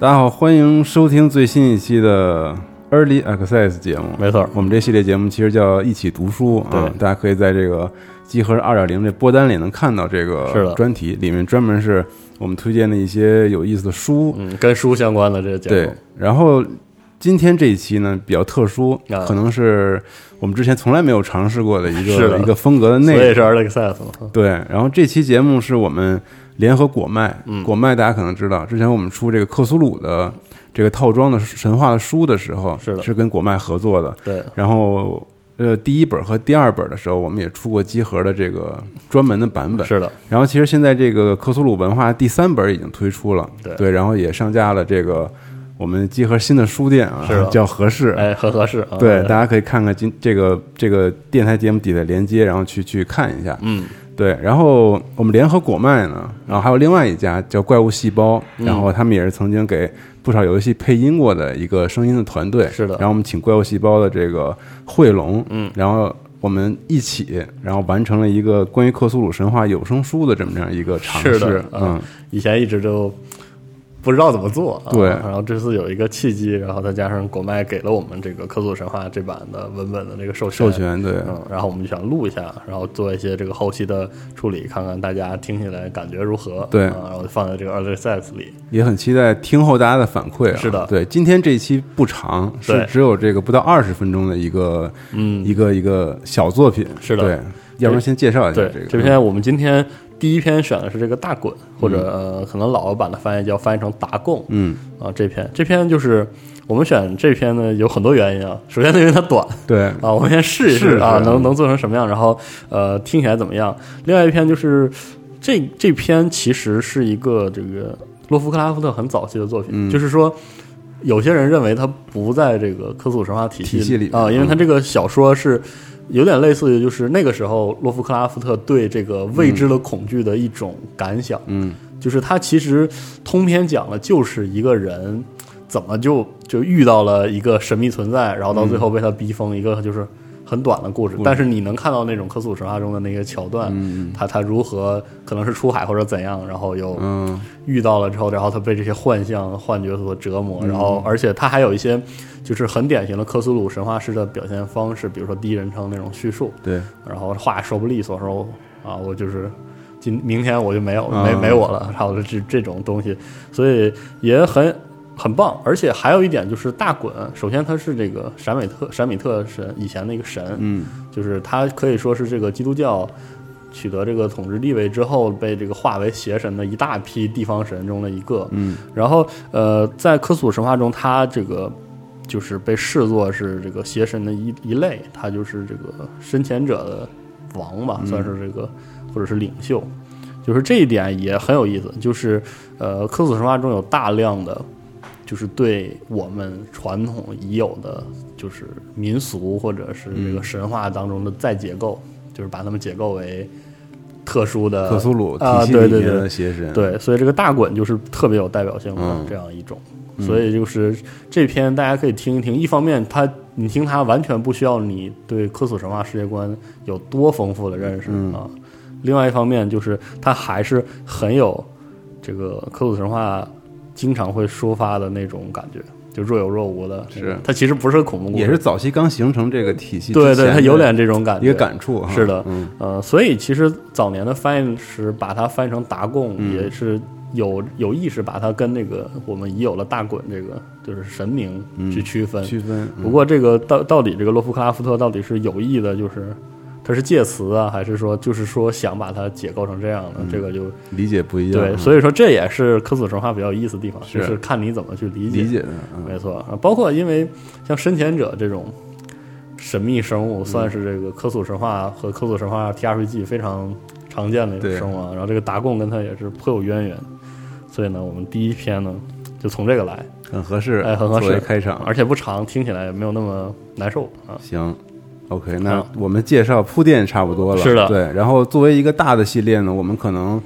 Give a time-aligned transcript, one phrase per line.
[0.00, 2.54] 大家好，欢迎收听最新一期的
[2.88, 4.04] Early Access 节目。
[4.16, 7.90] 没错，我们这系列节目其实叫一起读书啊对，大家可以在这个
[8.24, 12.06] 集合二点零这播单里能看到这是个的专题，里面专门是
[12.38, 14.32] 我们推荐的一些有意思的书。
[14.38, 16.64] 嗯，跟书相关的这个节目对，，然后
[17.18, 20.00] 今天这一期呢比较特殊，啊可能是
[20.38, 23.20] 我们之前从来没有尝试过的一个一个风格的内容。
[23.20, 23.96] 所以是 Early Access。
[24.32, 26.22] 对，然后这期节目是我们
[26.58, 30.32] 联合果麦，嗯果麦大家可能知道，之前我们出这个克苏鲁的
[30.72, 34.16] 这个套装的神话的书的时候，是的是跟果麦合作的。
[34.24, 39.86] 对，然后，呃，第一本和第二本的时候，我们也出过集合的这个专门的版本。
[39.86, 45.30] 是的，然后，其实现在这个克苏鲁文化第三本已经推出了，对然后也上架了这个
[45.76, 48.10] 我们集合新的书店啊是，叫合适。
[48.10, 48.98] 哎，很合适啊。
[48.98, 53.56] 对，大家可以看看今这个这个电台节目底的连接，然后去去看一下。
[53.62, 53.84] 嗯，
[54.18, 59.88] 对，然后我们联合果麦呢，然后还有另外一家叫怪物细胞，嗯然后他们也是曾经给
[60.24, 62.66] 不少游戏配音过的一个声音的团队。
[62.72, 71.64] 是的然后我们请怪物细胞的这个惠龙，嗯，然后我们一起，然后完成了一个关于克苏鲁神话有声书的这么样一个尝试是的。
[71.70, 73.14] 嗯啊，以前一直就
[74.00, 86.66] 不知道怎么做，啊对然后这次有一个契机，然后再加上国麦给了我们这个科索神话这版的文本的这个授权，授权对，嗯，然后我们就想录一下，然后做一些这个后期的处理，看看大家听起来感觉如何。
[86.70, 88.52] 对啊然后放在这个 Early Access 里。
[88.70, 90.56] 也很期待听后大家的反馈啊。
[90.56, 96.86] 是的对，今天这一期不长，是对只有这个不到二十分钟的一个嗯，一个一个小作品。
[97.00, 97.38] 是的对，
[97.78, 98.86] 要不然先介绍一下对这个。
[98.86, 99.84] 这篇我们今天
[100.18, 105.12] 第一篇选的是这个大滚，或者、可能老版的翻译叫翻译成达贡嗯，啊。
[105.14, 106.26] 这篇这篇就是
[106.66, 108.58] 我们选这篇呢有很多原因啊。
[108.68, 113.76] 首先呢，因为它短对， 啊，我们先试一试试啊，啊能能做成什么样，然后呃听起来怎么样。
[114.04, 114.90] 另外一篇就是
[115.40, 117.96] 这这篇其实是一个这个
[118.28, 120.34] 洛夫克拉夫特很早期的作品，嗯就是说。
[121.02, 125.62] 有些人认为它不在这个科苏鲁神话体体系里啊，因为它这个小说是
[126.10, 131.74] 有点类似于就是那个时候洛夫克拉夫特对这个未知的恐惧的一种感想，嗯。
[132.00, 132.88] 就是他其实
[133.24, 135.24] 通篇讲了就是一个人
[135.66, 140.06] 怎么就就遇到了一个神秘存在，然后到最后被他逼疯，一个就是
[140.48, 141.16] 很短的故事。
[141.22, 147.38] 但是你能看到那种科苏鲁神话中的那些桥段，嗯他他如何可能是出海或者怎样，然后又嗯。
[147.66, 150.68] 遇到了之后，然后他被这些幻象、幻觉所折磨，嗯。
[150.68, 152.00] 然后而且他还有一些
[152.42, 158.48] 就是很典型的科苏鲁神话式的表现方式，比如说第一人称那种叙述，对，然后话说不利索，说
[158.82, 159.50] 啊，我就是
[160.00, 163.14] 今明天我就没有啊没没我了，然后这这种东西，
[163.52, 163.92] 所以
[164.22, 164.74] 也很
[165.18, 165.60] 很棒。
[165.64, 173.06] 而且还有一点就是大滚，首先他是这个闪美特闪米特神以前的一个神，嗯就是他可以说是这个基督教
[173.72, 178.48] 取得这个统治地位之后，被这个化为邪神的一大批地方神中的一个。
[178.52, 181.70] 嗯然后呃，在科索神话中，他这个
[182.26, 187.08] 就是被视作是这个邪神的一一类，他就是这个深潜者的
[187.58, 188.70] 王吧，算是这个
[189.12, 189.82] 或者是领袖。
[190.46, 192.42] 就是这一点也很有意思，就是
[192.78, 194.58] 呃，科索神话中有大量的，
[195.28, 198.02] 就是对我们传统已有的
[198.34, 202.00] 就是民俗或者是这个神话当中的再结构，
[202.32, 203.46] 就是把它们解构为
[204.24, 206.20] 特殊的克苏鲁啊体系里面对对对。
[206.20, 209.26] 的邪神，对，所以这个大滚就是特别有代表性的嗯。
[209.28, 209.78] 这样一种。
[210.18, 210.96] 所以就是
[211.28, 218.32] 这篇大家可以听一听，一方面它你听它完全不需要你对科索神话世界观有多丰富的认识、嗯。
[218.32, 218.48] 啊，
[219.02, 221.62] 另外一方面就是它还是很有
[222.22, 223.46] 这个科索神话
[223.98, 225.80] 经常会抒发的那种感觉，
[226.12, 227.04] 就若有若无的。
[227.10, 227.36] 是。
[227.42, 232.68] 它其实不是个恐怖故事，也是早期刚形成这个体系对对，它有点这种感觉，一个感触哈，是的嗯。
[232.78, 236.54] 呃，所以其实早年的翻译时把它翻译成达贡，嗯。
[236.54, 237.00] 也是
[237.32, 241.60] 有有意识把它跟那个我们已有的大滚这个就是神明
[241.92, 242.44] 去区分。
[242.44, 243.02] 区分，嗯。
[243.02, 246.32] 不过这个到到底这个洛夫克拉夫特到底是有意的，就是
[246.88, 250.20] 他是介词啊，还是说就是说想把它解构成这样的？
[250.32, 255.42] 这个就理解不一样，对，嗯所以说这也是科索神话比较有意思的地方，是就是看你怎么去理解。
[255.42, 257.28] 理解的，嗯没错，啊包括因为
[257.66, 258.72] 像深潜者这种
[259.58, 263.70] 神秘生物，算是这个科索神话和科索神话 TRPG 非常
[264.08, 265.10] 常见的一种生物啊。
[265.12, 266.96] 然后这个达贡跟它也是颇有渊源，
[267.70, 268.94] 所以呢，我们第一篇呢
[269.38, 274.40] 就从这个来，很合适，哎，很合适，开场，而且不长，听起来也没有那么难受啊。
[274.40, 274.74] 行。
[275.28, 277.86] OK，那我们介绍铺垫差不多了，是的。
[277.88, 278.10] 对。
[278.14, 280.40] 然后作为一个大的系列呢，我们可能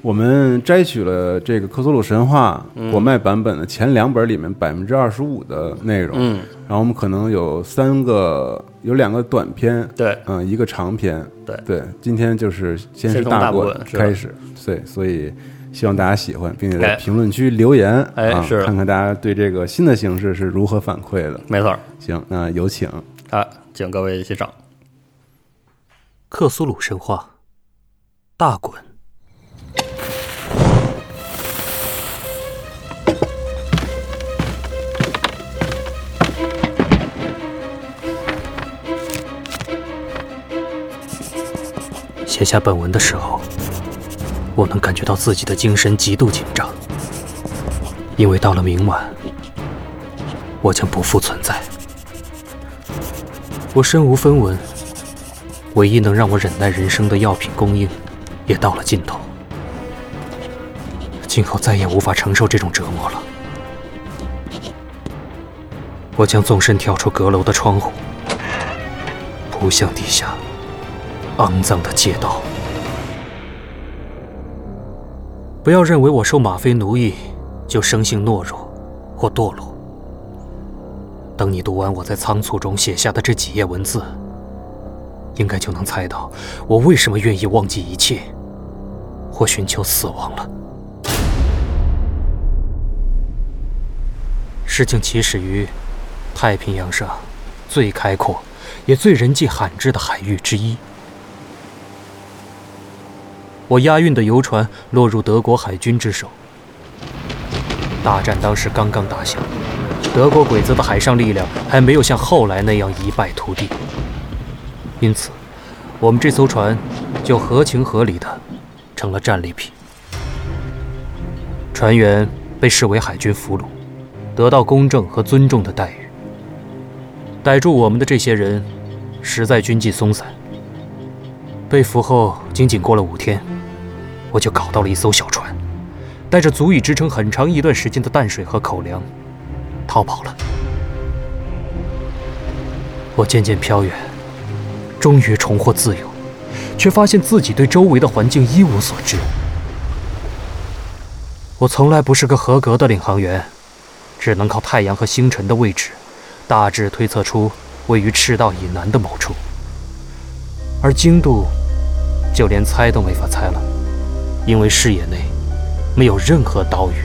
[0.00, 11.54] 我们摘取了这个克苏鲁神话国脉版本的前两本里面百分之二十五的内容，嗯，然后我们可能有三个，有两个短篇，对，嗯，一个长篇，对。
[11.66, 11.82] 对。
[12.00, 15.30] 今天就是先是大滚开始，对，所以
[15.72, 16.96] 希望大家喜欢，并且在哎。
[16.96, 18.64] 评论区留言，啊哎是。
[18.64, 21.38] 看看大家对这个新的形式是如何反馈的。
[21.48, 21.78] 没错儿。
[21.98, 22.88] 行，那有请。
[23.30, 24.52] 啊，请各位欣赏。
[26.28, 27.36] 克苏鲁神话，
[28.36, 28.74] 大滚。
[42.26, 43.40] 写下本文的时候，
[44.54, 46.68] 我能感觉到自己的精神极度紧张，
[48.16, 49.14] 因为到了明晚，
[50.60, 51.62] 我将不复存在。
[53.74, 54.56] 我身无分文。
[55.74, 57.88] 唯一能让我忍耐人生的药品供应，
[58.46, 59.18] 也到了尽头。
[61.26, 63.22] 今后再也无法承受这种折磨了。
[66.14, 67.90] 我将纵身跳出阁楼的窗户，
[69.50, 70.34] 扑向地下
[71.38, 72.42] 肮脏的街道。
[75.64, 77.14] 不要认为我受吗啡奴役
[77.66, 78.70] 就生性懦弱
[79.16, 79.71] 或堕落。
[81.42, 84.00] 等你读完我在仓促中写下的这几页文字。
[85.34, 86.30] 应该就能猜到
[86.68, 88.20] 我为什么愿意忘记一切，
[89.28, 90.48] 或寻求死亡了。
[94.64, 95.66] 事情起始于
[96.32, 97.10] 太平洋上
[97.68, 98.40] 最开阔
[98.86, 100.76] 也最人迹罕至的海域之一。
[103.66, 106.28] 我押运的游船落入德国海军之手。
[108.04, 109.40] 大战当时刚刚打响，
[110.12, 113.68] 德国鬼子的海上力量还没有像后来那样一败涂地。
[114.98, 115.30] 因此，
[116.00, 116.76] 我们这艘船
[117.22, 118.40] 就合情合理的
[118.96, 119.72] 成了战利品。
[121.72, 122.28] 船员
[122.60, 123.62] 被视为海军俘虏，
[124.34, 126.08] 得到公正和尊重的待遇。
[127.42, 128.64] 逮住我们的这些人，
[129.20, 130.26] 实在军纪松散。
[131.68, 133.40] 被俘后，仅仅过了五天，
[134.30, 135.56] 我就搞到了一艘小船，
[136.32, 139.02] 带着足以支撑很长一段时间的淡水和口粮，
[139.86, 140.34] 逃跑了。
[143.14, 143.92] 我渐渐飘远。
[144.98, 146.06] 终于重获自由，
[146.78, 149.18] 却发现自己对周围的环境一无所知。
[151.58, 153.44] 我从来不是个合格的领航员，
[154.18, 155.90] 只能靠太阳和星辰的位置，
[156.48, 157.52] 大致推测出
[157.88, 159.34] 位于赤道以南的某处。
[160.82, 161.44] 而经度，
[162.34, 163.60] 就连猜都没法猜了，
[164.46, 165.24] 因为视野内
[165.94, 167.04] 没有任何岛屿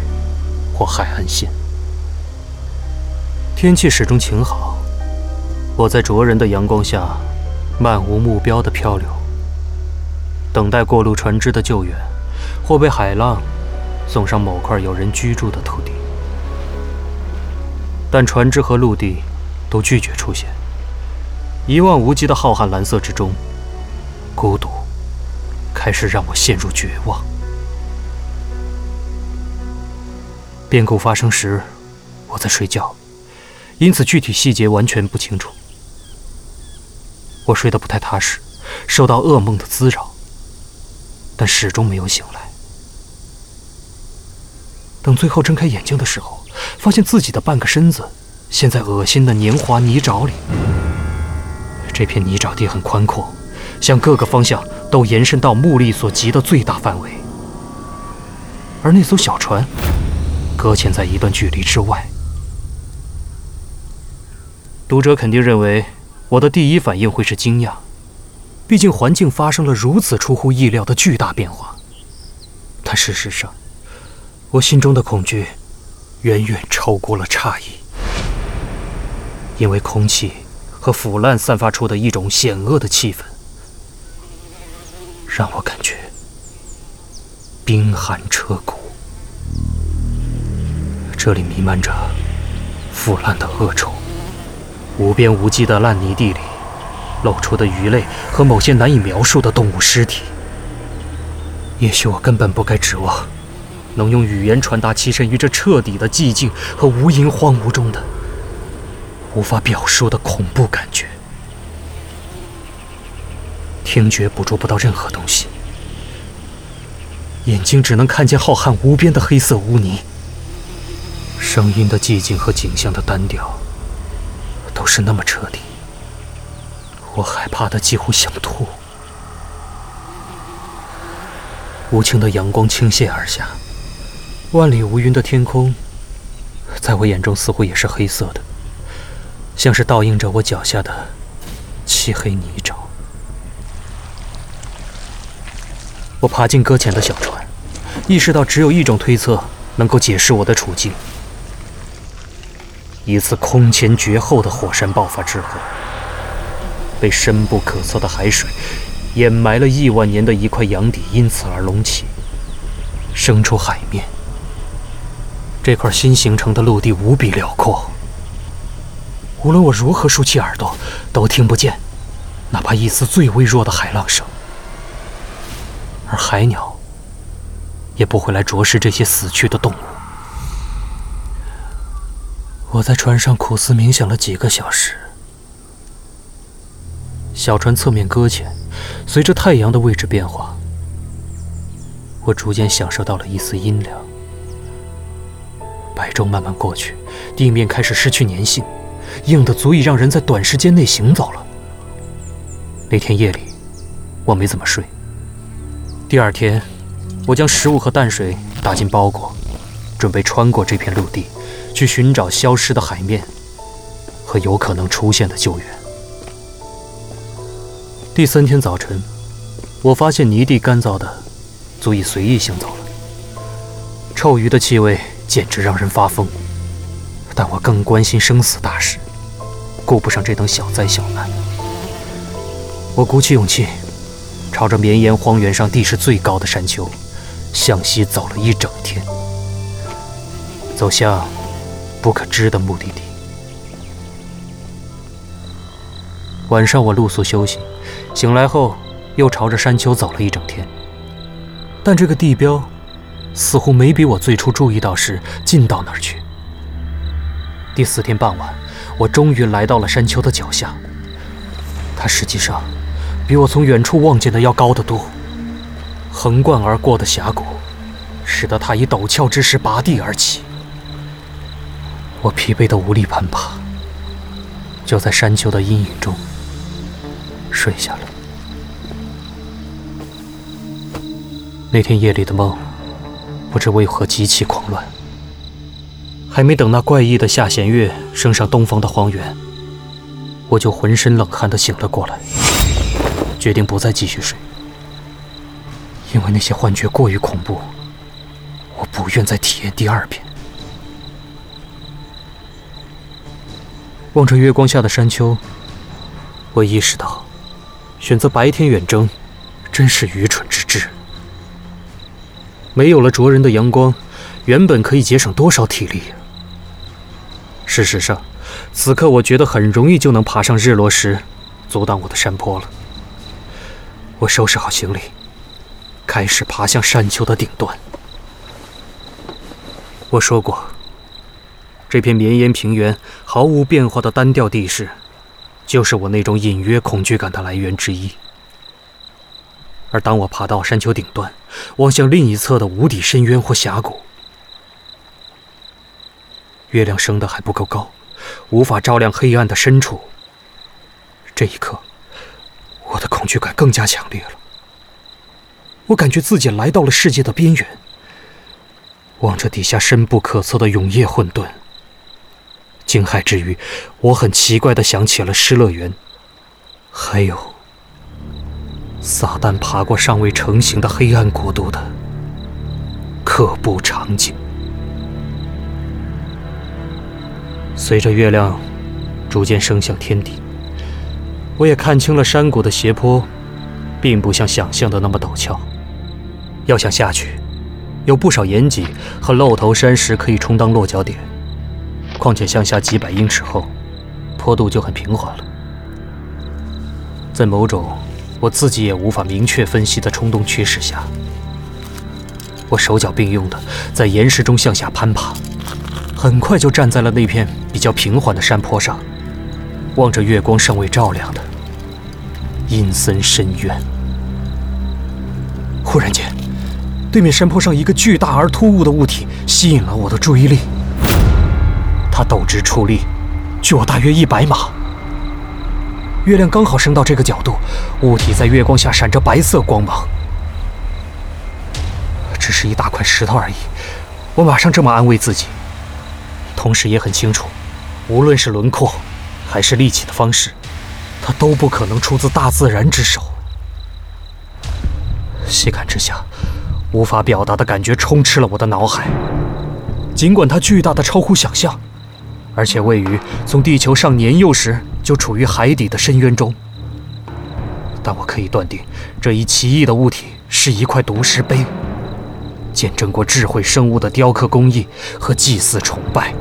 [0.74, 1.50] 或海岸线。
[3.56, 4.78] 天气始终晴好，
[5.76, 7.18] 我在灼人的阳光下。
[7.80, 9.08] 漫无目标的漂流，
[10.52, 11.96] 等待过路船只的救援，
[12.66, 13.40] 或被海浪
[14.08, 15.92] 送上某块有人居住的土地。
[18.10, 19.22] 但船只和陆地
[19.70, 20.50] 都拒绝出现。
[21.68, 23.32] 一望无际的浩瀚蓝色之中，
[24.34, 24.68] 孤独
[25.72, 27.24] 开始让我陷入绝望。
[30.70, 31.62] 变故发生时，
[32.28, 32.94] 我在睡觉，
[33.78, 35.50] 因此具体细节完全不清楚。
[37.46, 38.40] 我睡得不太踏实，
[38.86, 40.12] 受到噩梦的滋扰，
[41.38, 42.42] 但始终没有醒来。
[45.02, 46.44] 等最后睁开眼睛的时候，
[46.78, 48.06] 发现自己的半个身子
[48.50, 50.34] 陷在恶心的黏滑泥沼里。
[51.94, 53.34] 这片泥沼地很宽阔，
[53.80, 57.12] 向各个方向都延伸到目力所及的最大范围，
[58.84, 59.66] 而那艘小船
[60.58, 62.06] 搁浅在一段距离之外。
[64.88, 65.86] 读者肯定认为。
[66.30, 67.72] 我的第一反应会是惊讶，
[68.68, 71.78] 毕竟环境发生了如此出乎意料的巨大变化。
[72.84, 73.54] 但事实上，
[74.52, 75.48] 我心中的恐惧
[76.24, 77.78] 远远超过了诧异，
[79.58, 80.34] 因为空气
[80.70, 83.20] 和腐烂散发出的一种险恶的气氛，
[85.26, 85.98] 让我感觉
[87.64, 88.77] 冰寒彻骨。
[91.18, 91.92] 这里弥漫着
[92.94, 93.92] 腐烂的恶臭。
[95.00, 96.40] 无边无际的烂泥地里，
[97.24, 100.22] 露出的鱼类和某些难以描述的动物尸体。
[101.80, 103.28] 也许我根本不该指望
[103.96, 108.02] 能用语言传达栖身于这彻底的寂静和无垠荒芜中的
[109.36, 111.08] 无法表述的恐怖感觉。
[113.84, 115.48] 听觉捕捉不到任何东西，
[117.46, 120.00] 眼睛只能看见浩瀚无边的黑色污泥。
[121.58, 123.58] 声音的寂静和景象的单调。
[124.76, 125.58] 都是那么彻底，
[127.16, 128.68] 我害怕的几乎想吐。
[131.90, 133.48] 无情的阳光倾泻而下，
[134.52, 135.74] 万里无云的天空，
[136.80, 138.42] 在我眼中似乎也是黑色的，
[139.56, 141.08] 像是倒映着我脚下的
[141.88, 142.76] 漆黑泥沼。
[146.20, 147.48] 我爬进搁浅的小船，
[148.08, 149.44] 意识到只有一种推测
[149.78, 150.92] 能够解释我的处境：
[153.08, 155.48] 一次空前绝后的火山爆发之后，
[157.00, 158.50] 被深不可测的海水
[159.16, 162.04] 掩埋了亿万年的一块洋底因此而隆起，
[163.14, 164.04] 生出海面。
[165.64, 167.90] 这块新形成的陆地无比辽阔，
[169.42, 170.76] 无论我如何竖起耳朵，
[171.14, 171.80] 都听不见
[172.50, 174.26] 哪怕一丝最微弱的海浪声。
[176.10, 176.78] 而海鸟
[177.96, 179.76] 也不会来啄食这些死去的动物。
[182.70, 184.96] 我在船上苦思冥想了几个小时，
[187.34, 188.52] 小船侧面搁浅，
[189.08, 190.54] 随着太阳的位置变化，
[192.26, 193.98] 我逐渐享受到了一丝阴凉。
[195.96, 196.96] 白昼慢慢过去，
[197.38, 198.64] 地面开始失去粘性，
[199.26, 201.44] 硬得足以让人在短时间内行走了。
[202.92, 203.44] 那天夜里，
[204.26, 204.84] 我没怎么睡。
[206.10, 206.62] 第二天，
[207.26, 209.34] 我将食物和淡水打进包裹，
[209.98, 211.28] 准备穿过这片陆地，
[211.78, 213.24] 去寻找消失的海面
[214.26, 215.68] 和有可能出现的救援。
[218.16, 219.00] 第三天早晨，
[219.84, 221.22] 我发现泥地干燥的
[221.80, 222.78] 足以随意行走了，
[224.16, 226.28] 臭鱼的气味简直让人发疯。
[227.36, 228.98] 但我更关心生死大事，
[229.86, 231.30] 顾不上这等小灾小难。
[232.96, 233.68] 我鼓起勇气。
[234.52, 236.90] 朝着绵延荒原上地势最高的山丘，
[237.54, 239.06] 向西走了一整天，
[240.76, 241.24] 走向
[242.02, 243.02] 不可知的目的地。
[246.50, 247.60] 晚上我露宿休息，
[248.14, 248.76] 醒来后
[249.16, 250.68] 又朝着山丘走了一整天，
[251.84, 252.64] 但这个地标
[253.34, 256.22] 似乎没比我最初注意到时近到哪儿去。
[257.76, 258.54] 第四天傍晚，
[258.98, 260.74] 我终于来到了山丘的脚下，
[261.96, 262.62] 它实际上。
[263.28, 265.06] 比我从远处望见的要高得多。
[266.10, 267.44] 横贯而过的峡谷，
[268.24, 270.44] 使得它以陡峭之势拔地而起。
[272.28, 273.52] 我疲惫的无力攀爬，
[274.86, 276.14] 就在山丘的阴影中
[277.50, 278.00] 睡下了。
[281.72, 282.58] 那天夜里的梦，
[283.50, 284.86] 不知为何极其狂乱。
[286.30, 289.34] 还没等那怪异的下弦月升上东方的荒原，
[290.50, 292.20] 我就浑身冷汗的醒了过来。
[293.40, 294.38] 决定不再继续睡，
[296.14, 297.62] 因为那些幻觉过于恐怖，
[298.76, 300.22] 我不愿再体验第二遍。
[304.18, 305.38] 望着月光下的山丘，
[306.52, 307.24] 我意识到，
[308.00, 309.08] 选择白天远征，
[309.72, 310.90] 真是愚蠢之至。
[312.74, 313.94] 没有了灼人的阳光，
[314.46, 316.02] 原本可以节省多少体力？
[317.68, 318.20] 事实上，
[318.74, 321.20] 此刻我觉得很容易就能爬上日落时
[321.70, 322.68] 阻挡我的山坡了。
[324.18, 325.00] 我收拾好行李，
[326.08, 327.78] 开始爬向山丘的顶端。
[330.10, 330.66] 我说过，
[331.90, 334.90] 这片绵延平原毫无变化的单调地势，
[335.66, 338.12] 就是我那种隐约恐惧感的来源之一。
[339.92, 341.34] 而当我爬到山丘顶端，
[341.78, 344.02] 望向另一侧的无底深渊或峡谷，
[346.72, 347.92] 月亮升得还不够高，
[348.50, 350.02] 无法照亮黑暗的深处。
[351.34, 351.80] 这一刻。
[352.90, 354.30] 我的恐惧感更加强烈了。
[355.88, 357.78] 我感觉自己来到了世界的边缘，
[359.20, 361.46] 望着底下深不可测的永夜混沌，
[362.88, 363.56] 惊骇之余，
[364.02, 365.94] 我很奇怪的想起了失乐园，
[366.90, 367.38] 还有
[369.00, 371.80] 撒旦爬过尚未成型的黑暗国度的
[373.24, 374.34] 可怖场景。
[377.76, 378.60] 随着月亮
[379.30, 380.34] 逐渐升向天顶。
[381.58, 383.24] 我也看清了山谷的斜坡，
[384.00, 385.60] 并不像想象的那么陡峭。
[386.68, 387.40] 要想下去，
[388.06, 388.86] 有不少岩脊
[389.20, 391.18] 和露头山石可以充当落脚点。
[392.18, 393.66] 况且向下几百英尺后，
[394.38, 395.44] 坡度就很平缓了。
[397.34, 397.96] 在某种
[398.40, 401.04] 我自己也无法明确分析的冲动驱使下，
[402.70, 403.60] 我手脚并用的
[403.94, 405.34] 在岩石中向下攀爬，
[406.16, 409.00] 很快就站在了那片比较平缓的山坡上。
[409.96, 411.42] 望着月光尚未照亮的
[412.70, 413.76] 阴森深渊，
[415.84, 416.32] 忽然间，
[417.12, 420.60] 对面山坡上一个巨大而突兀的物体吸引了我的注意力。
[422.18, 423.02] 他陡直矗立，
[423.62, 424.72] 距我大约一百码。
[426.26, 427.56] 月亮刚好升到这个角度，
[428.02, 430.08] 物体在月光下闪着白色光芒。
[432.40, 433.54] 只是一大块石头而已，
[434.34, 435.46] 我马上这么安慰自己，
[436.56, 437.46] 同时也很清楚，
[438.08, 438.92] 无论是轮廓。
[439.48, 440.50] 还是立起的方式，
[441.22, 443.22] 它都不可能出自大自然之手。
[445.46, 446.26] 细看之下，
[446.92, 449.06] 无法表达的感觉充斥了我的脑海。
[450.16, 451.80] 尽管它巨大的超乎想象，
[452.58, 456.52] 而且位于从地球上年幼时就处于海底的深渊中，
[458.02, 458.80] 但我可以断定，
[459.22, 461.64] 这一奇异的物体是一块毒石碑，
[462.74, 464.88] 见证过智慧生物的雕刻工艺
[465.20, 466.34] 和祭祀崇拜。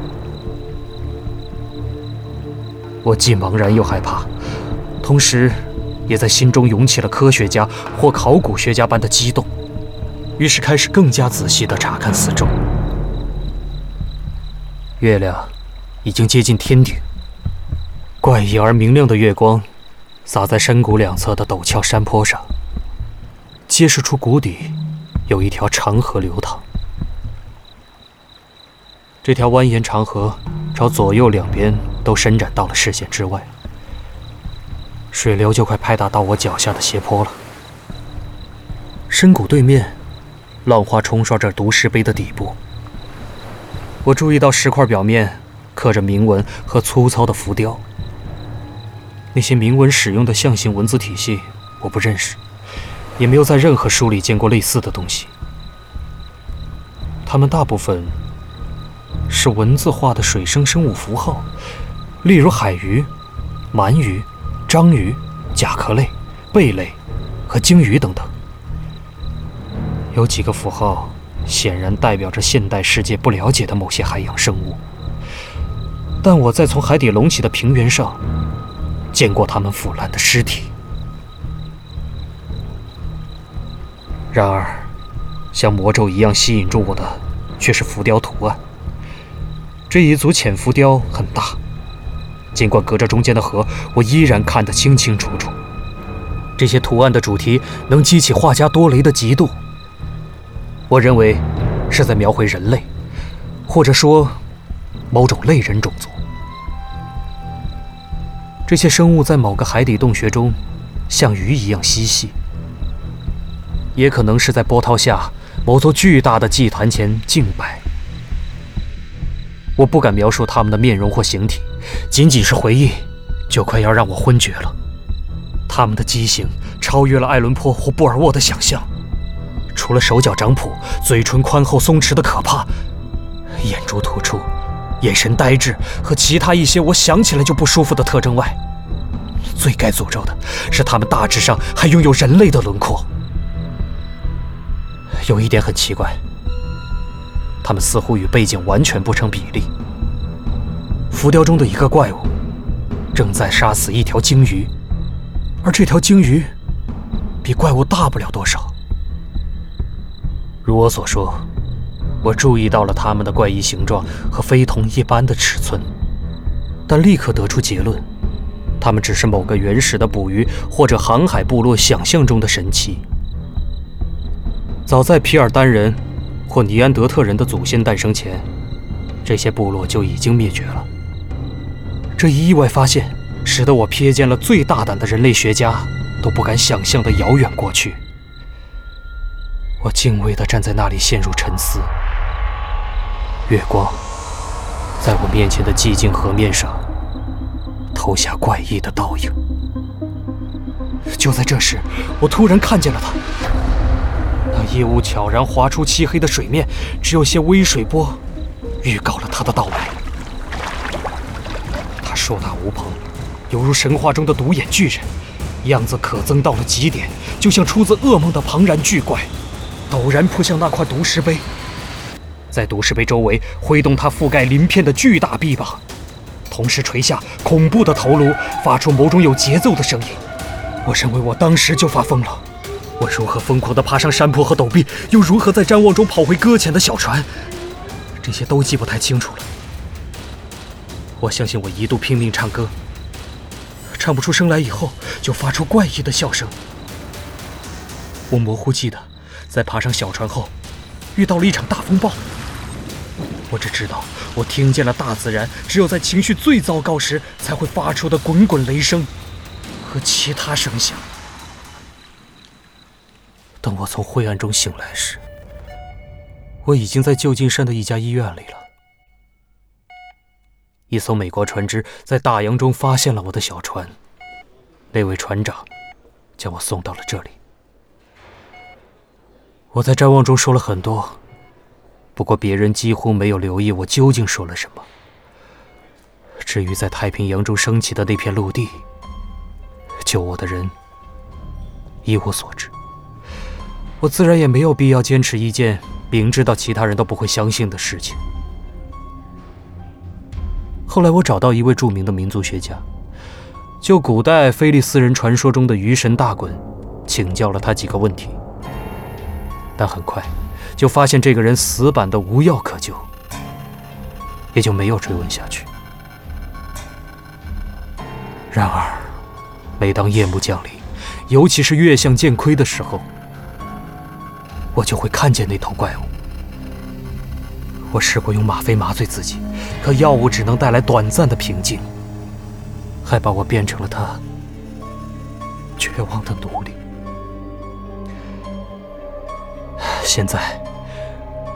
[3.03, 4.25] 我既茫然又害怕，
[5.03, 5.53] 同时
[6.09, 7.69] 也在心中涌起了科学家
[8.01, 9.45] 或考古学家般的激动，
[10.39, 12.47] 于是开始更加仔细地查看四周。
[15.01, 15.37] 月亮
[16.07, 16.95] 已经接近天顶，
[18.21, 19.61] 怪异而明亮的月光
[20.25, 22.41] 洒在山谷两侧的陡峭山坡上，
[23.67, 24.71] 揭示出谷底
[25.27, 26.63] 有一条长河流淌。
[29.21, 30.39] 这条蜿蜒长河
[30.77, 33.45] 朝左右两边都伸展到了视线之外，
[35.11, 37.33] 水流就快拍打到我脚下的斜坡了。
[39.09, 39.97] 深谷对面，
[40.67, 42.55] 浪花冲刷着毒石碑的底部。
[44.05, 45.41] 我注意到石块表面
[45.77, 47.79] 刻着铭文和粗糙的浮雕。
[49.33, 51.39] 那些铭文使用的象形文字体系
[51.81, 52.35] 我不认识，
[53.19, 55.27] 也没有在任何书里见过类似的东西。
[57.25, 58.03] 它们大部分
[59.29, 61.45] 是文字化的水生生物符号，
[62.25, 63.05] 例如海鱼、
[63.73, 64.21] 鳗鱼、
[64.67, 65.15] 章鱼、
[65.55, 66.09] 甲壳类、
[66.53, 66.91] 贝类
[67.47, 68.27] 和鲸鱼等等。
[70.17, 71.09] 有几个符号。
[71.49, 74.77] 显然代表着现代世界不了解的某些海洋生物，
[76.27, 78.13] 但我在从海底隆起的平原上
[79.13, 80.65] 见过他们腐烂的尸体。
[84.33, 84.67] 然而，
[85.53, 87.05] 像魔咒一样吸引住我的
[87.61, 88.59] 却是浮雕图案。
[89.89, 91.57] 这一组浅浮雕很大，
[92.53, 95.49] 尽管隔着中间的河，我依然看得清清楚楚。
[96.59, 99.49] 这些图案的主题能激起画家多雷的嫉妒。
[100.89, 101.37] 我认为
[101.89, 102.83] 是在描绘人类，
[103.65, 104.29] 或者说
[105.09, 106.09] 某种类人种族。
[108.67, 110.53] 这些生物在某个海底洞穴中，
[111.09, 112.29] 像鱼一样嬉戏；
[113.95, 115.31] 也可能是在波涛下
[115.65, 117.79] 某座巨大的祭坛前敬拜。
[119.77, 121.61] 我不敢描述他们的面容或形体，
[122.11, 122.91] 仅仅是回忆，
[123.49, 124.75] 就快要让我昏厥了。
[125.69, 126.49] 他们的畸形
[126.81, 128.83] 超越了艾伦坡或布尔沃的想象。
[129.77, 130.71] 除了手脚长蹼、
[131.05, 132.67] 嘴唇宽厚松弛的可怕，
[133.63, 134.41] 眼珠突出、
[135.03, 138.57] 眼神呆滞和其他一些我想起来就不舒服的特征外，
[139.55, 140.37] 最该诅咒的
[140.71, 143.05] 是他们大致上还拥有人类的轮廓。
[145.29, 146.17] 有一点很奇怪，
[147.63, 149.63] 他们似乎与背景完全不成比例。
[151.11, 152.19] 浮雕中的一个怪物
[153.15, 154.69] 正在杀死一条鲸鱼，
[155.65, 156.45] 而这条鲸鱼
[157.43, 158.71] 比怪物大不了多少。
[160.63, 161.35] 如我所说，
[162.27, 165.81] 我注意到了它们的怪异形状和非同一般的尺寸，
[166.85, 168.03] 但立刻得出结论：
[168.81, 172.99] 它们只是某个原始的捕鱼或者航海部落想象中的神奇。
[174.85, 175.95] 早在皮尔丹人
[176.49, 178.41] 或尼安德特人的祖先诞生前，
[179.25, 180.85] 这些部落就已经灭绝了。
[182.19, 183.09] 这一意外发现，
[183.45, 185.87] 使得我瞥见了最大胆的人类学家
[186.21, 187.95] 都不敢想象的遥远过去。
[189.85, 191.79] 我敬畏地站在那里，陷入沉思。
[193.49, 193.87] 月光
[195.01, 196.77] 在我面前的寂静河面上
[197.95, 199.31] 投下怪异的倒影。
[201.17, 201.79] 就在这时，
[202.19, 203.13] 我突然看见了他。
[204.51, 206.67] 那夜雾悄然划出漆黑的水面，
[207.01, 208.13] 只有些微水波
[208.83, 209.91] 预告了他的到来。
[212.03, 212.87] 他硕大无朋，
[213.51, 214.99] 犹如神话中的独眼巨人，
[215.67, 219.21] 样子可憎到了极点，就像出自噩梦的庞然巨怪。
[219.89, 221.39] 陡然扑向那块毒石碑，
[222.57, 225.79] 在毒石碑周围挥动它覆盖鳞片的巨大臂膀，
[226.51, 228.33] 同时垂下恐怖的头颅，
[228.65, 230.09] 发出某种有节奏的声音。
[230.87, 232.43] 我认为我当时就发疯了。
[232.99, 237.23] 我如何疯狂地爬上山坡和陡壁，又如何在张望中跑回搁浅的小船，
[238.23, 239.43] 这些都记不太清楚了。
[241.21, 242.67] 我相信我一度拼命唱歌，
[243.99, 244.91] 唱不出声来以后，
[245.21, 246.49] 就发出怪异的笑声。
[248.31, 248.99] 我模糊记得。
[249.47, 250.49] 在爬上小船后，
[251.17, 252.11] 遇到了一场大风暴。
[253.51, 254.05] 我只知道，
[254.35, 259.07] 我听见了大自然只有在情绪最糟糕时才会发出的滚滚雷声
[259.89, 260.99] 和其他声响。
[263.61, 265.19] 等我从灰暗中醒来时，
[266.65, 268.59] 我已经在旧金山的一家医院里了。
[270.89, 273.89] 一艘美国船只在大洋中发现了我的小船，
[274.93, 275.65] 那位船长
[276.37, 277.31] 将我送到了这里。
[279.73, 281.19] 我在瞻望中说了很多，
[282.17, 284.83] 不过别人几乎没有留意我究竟说了什么。
[286.47, 288.67] 至于在太平洋中升起的那片陆地，
[290.03, 290.69] 救我的人
[292.05, 292.71] 一无所知。
[294.01, 295.79] 我自然也没有必要坚持一件
[296.11, 298.17] 明知道其他人都不会相信的事情。
[300.87, 302.79] 后来我找到一位著名的民族学家，
[303.79, 306.51] 就古代菲利斯人传说中的鱼神大衮，
[307.07, 308.31] 请教了他几个问题，
[309.77, 310.23] 但很快
[310.77, 312.95] 就发现这个人死板的无药可救，
[314.53, 315.65] 也就没有追问下去。
[318.53, 318.99] 然而，
[319.81, 320.71] 每当夜幕降临，
[321.29, 323.01] 尤其是月相渐亏的时候，
[324.75, 326.01] 我就会看见那头怪物。
[327.91, 329.39] 我试过用吗啡麻醉自己，
[329.83, 331.81] 可药物只能带来短暂的平静，
[333.03, 334.21] 还把我变成了他
[335.79, 336.76] 绝望的奴隶。
[340.07, 340.61] 现在，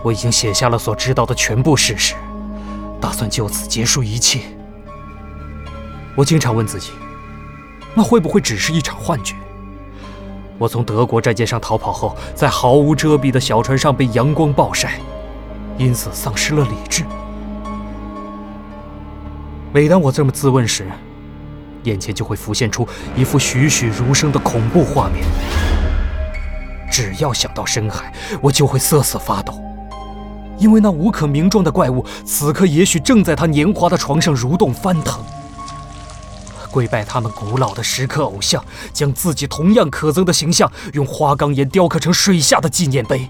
[0.02, 2.14] 我已经写下了所知道的全部事实，
[3.00, 4.40] 打算就此结束一切。
[6.16, 6.90] 我经常问自己，
[7.94, 9.34] 那会不会只是一场幻觉？
[10.58, 15.00] 我从德国战舰上逃跑后，在毫无遮蔽的小船上被阳光暴晒，
[15.78, 17.04] 因此丧失了理智。
[19.72, 20.86] 每当我这么自问时，
[21.84, 22.86] 眼前就会浮现出
[23.16, 25.24] 一幅栩栩如生的恐怖画面。
[26.90, 29.62] 只要想到深海，我就会瑟瑟发抖，
[30.58, 35.22] 因为那无可名状的怪物，此刻也许正在他年华的床上蠕动翻腾。
[36.70, 43.28] 跪拜他们古老的石刻偶像，将自己同样可憎的形象用花岗岩雕刻成水下的纪念碑。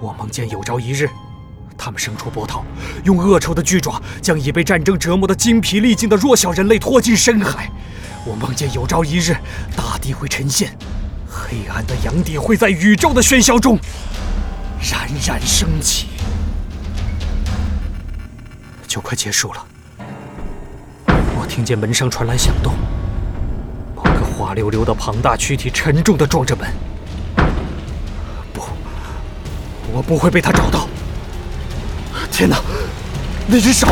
[0.00, 1.08] 我梦见有朝一日，
[1.78, 2.64] 他们伸出波涛，
[3.04, 7.70] 用恶臭的巨爪将已被战争折磨得精疲力尽的弱小人类拖进深海。
[8.24, 9.36] 我梦见有朝一日，
[9.76, 10.76] 大地会沉陷，
[11.52, 13.78] 黑暗的阳底会在宇宙的喧嚣中
[14.80, 16.06] 冉冉升起。
[18.88, 19.66] 就快结束了。
[21.06, 22.72] 我听见门上传来响动，
[23.94, 26.66] 某个滑溜溜的庞大躯体沉重地撞着门。
[28.54, 28.62] 不，
[29.92, 30.88] 我不会被他找到。
[32.30, 32.56] 天哪，
[33.46, 33.86] 那只手！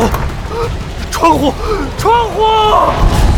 [1.11, 1.53] 窗户，
[1.97, 3.30] 窗户！